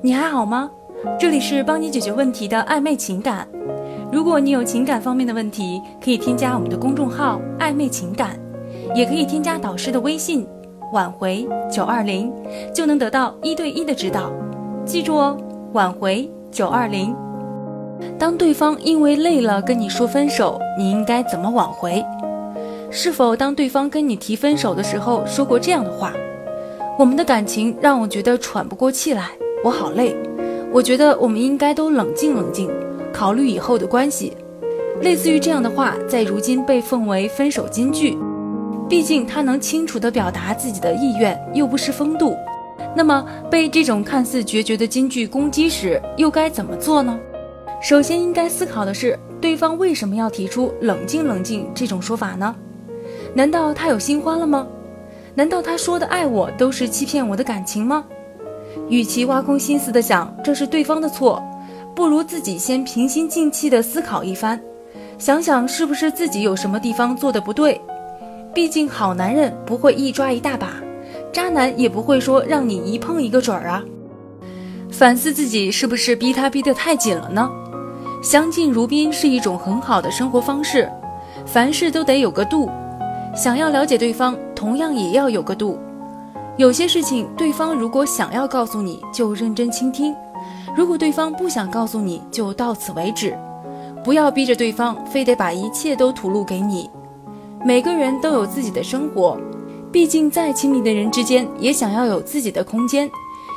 [0.00, 0.70] 你还好吗？
[1.18, 3.48] 这里是帮你解决问题的暧昧情感。
[4.12, 8.38] 如果你有情感方面的问题，可以添加我们的公众号“暧昧情感”，
[8.94, 10.46] 也可以添加导师的微信
[10.94, 12.32] “挽回九二零”，
[12.72, 14.30] 就能得到一对一的指导。
[14.84, 15.36] 记住哦，
[15.72, 17.12] 挽回九二零。
[18.16, 22.04] 当对方因为累了跟你说分手，你应该怎么挽回？
[22.88, 26.12] 是否当对方跟你提分手的时候说过这样的话？
[26.96, 29.30] 我们的感情让我觉得喘不过气来，
[29.64, 30.16] 我好累。
[30.70, 32.70] 我觉得我们应该都冷静冷静，
[33.12, 34.36] 考虑以后的关系。
[35.00, 38.16] 类似于这样的话，在如今被奉为分手金句。
[38.88, 42.34] 毕竟他能清楚地表达自己的意愿，又不失风度。
[42.96, 47.18] 那么被这种看似决绝的金句攻击时，又该怎么做呢？
[47.80, 52.54] 首先应该思考的是，对方为什么要提出“冷静冷静”这种说法呢？
[53.34, 54.66] 难道他有新欢了吗？
[55.34, 58.04] 难道他说的爱我都是欺骗我的感情吗？
[58.88, 61.42] 与其挖空心思的想这是对方的错，
[61.94, 64.60] 不如自己先平心静气的思考一番，
[65.18, 67.80] 想想是不是自己有什么地方做的不对。
[68.54, 70.72] 毕竟好男人不会一抓一大把，
[71.32, 73.84] 渣男也不会说让你一碰一个准儿啊。
[74.90, 77.50] 反思自己是不是逼他逼得太紧了呢？
[78.22, 80.90] 相敬如宾是一种很好的生活方式，
[81.46, 82.68] 凡事都得有个度。
[83.36, 85.78] 想要了解对方，同样也要有个度。
[86.58, 90.12] 有些事情，对方如果想要告诉你，就认真倾听；
[90.76, 93.32] 如果对方不想告诉你，就到此为止。
[94.02, 96.90] 不要逼着对方非得把一切都吐露给你。
[97.64, 99.38] 每个人都有自己的生活，
[99.92, 103.08] 毕竟再亲密的人之间，也想要有自己的空间，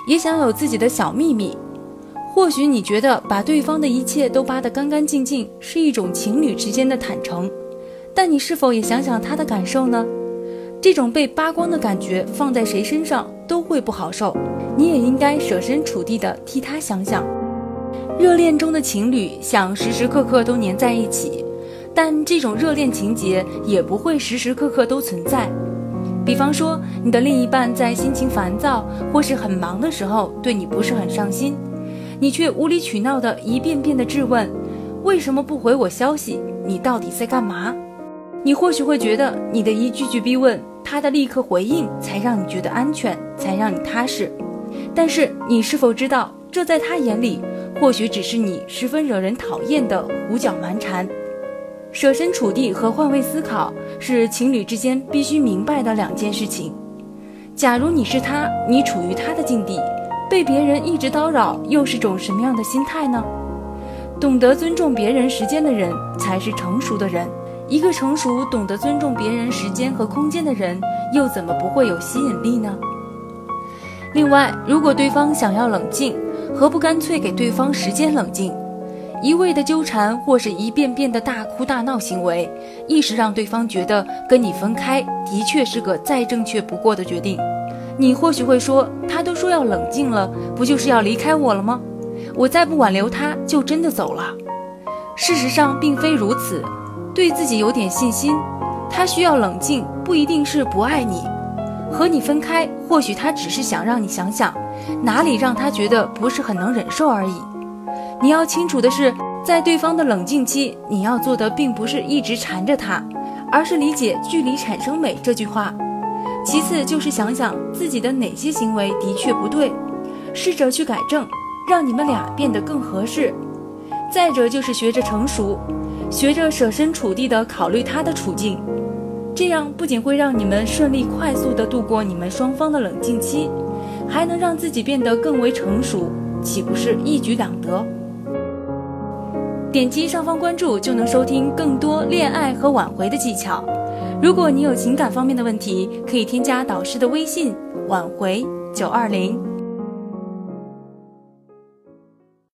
[0.07, 1.57] 也想有自己的小秘密。
[2.35, 7.49] 或许你觉得把对方的一切都扒得干干净净，是一种情侣之间的坦诚。
[8.13, 10.05] 但你是否也想想他的感受呢？
[10.81, 14.35] 这种被扒光的感觉放在谁身上都会不好受，
[14.75, 17.23] 你也应该设身处地的替他想想。
[18.19, 21.45] 热恋中的情侣想时时刻刻都黏在一起，
[21.93, 25.47] 但这种热恋情节也不会时时刻刻都存在。
[26.25, 28.83] 比方说，你的另一半在心情烦躁
[29.13, 31.55] 或是很忙的时候对你不是很上心，
[32.19, 34.49] 你却无理取闹的一遍遍的质问：
[35.03, 36.39] 为什么不回我消息？
[36.65, 37.75] 你到底在干嘛？
[38.43, 44.31] 你或许会觉得你的一句句逼问，他的立刻回应才让你觉得安全，才让你踏实。
[44.95, 47.39] 但是你是否知道，这在他眼里，
[47.79, 51.07] 或许只是你十分惹人讨厌的胡搅蛮缠。
[51.91, 56.73] 设身处地和换位思考是情侣之间必须明白的两件事情。
[57.53, 59.79] 假如你是他，你处于他的境地，
[60.29, 63.23] 被别人一直叨扰，又是种什么样的心态呢？
[64.19, 67.27] 懂得尊重别人时间的人，才是成熟的人。
[67.71, 70.77] 一个成熟、懂得尊重别人时间和空间的人，
[71.13, 72.77] 又怎么不会有吸引力呢？
[74.13, 76.13] 另外，如果对方想要冷静，
[76.53, 78.53] 何不干脆给对方时间冷静？
[79.23, 82.51] 一味的纠缠或是一遍遍的大哭大闹行为，
[82.89, 87.39] 一时让对方觉得跟你分开的确是个再正确不过的决定。
[87.97, 91.79] 你或许会说，他都说要冷静了，不就是要离开我了吗？
[92.35, 94.25] 我再不挽留他，就真的走了。
[95.15, 96.61] 事实上，并非如此。
[97.13, 98.35] 对自己有点信心，
[98.89, 101.21] 他需要冷静，不一定是不爱你。
[101.91, 104.53] 和你分开，或许他只是想让你想想，
[105.01, 107.33] 哪里让他觉得不是很能忍受而已。
[108.21, 109.13] 你要清楚的是，
[109.43, 113.03] 在对方的冷静期，你要做的并不是一直缠着他，
[113.51, 115.73] 而是理解“距离产生美”这句话。
[116.45, 119.71] 其次就是想想自己的哪些行为的确不对，
[120.33, 121.27] 试着去改正，
[121.69, 123.33] 让你们俩变得更合适。
[124.13, 125.59] 再者就是学着成熟。
[126.11, 128.59] 学着设身处地地考虑他的处境，
[129.33, 133.49] 这样不仅会让你们顺利快速地度过你们双方的冷静期，
[134.09, 136.11] 还能让自己变得更为成熟，
[136.43, 137.83] 岂不是一举两得？
[139.71, 143.63] 点击上方关注就能收听更多恋爱和挽回的技巧。
[144.21, 147.55] 如果你有情感方面的问题，可以添加导师的微信：
[147.87, 148.45] 挽回
[148.75, 149.50] 九二零。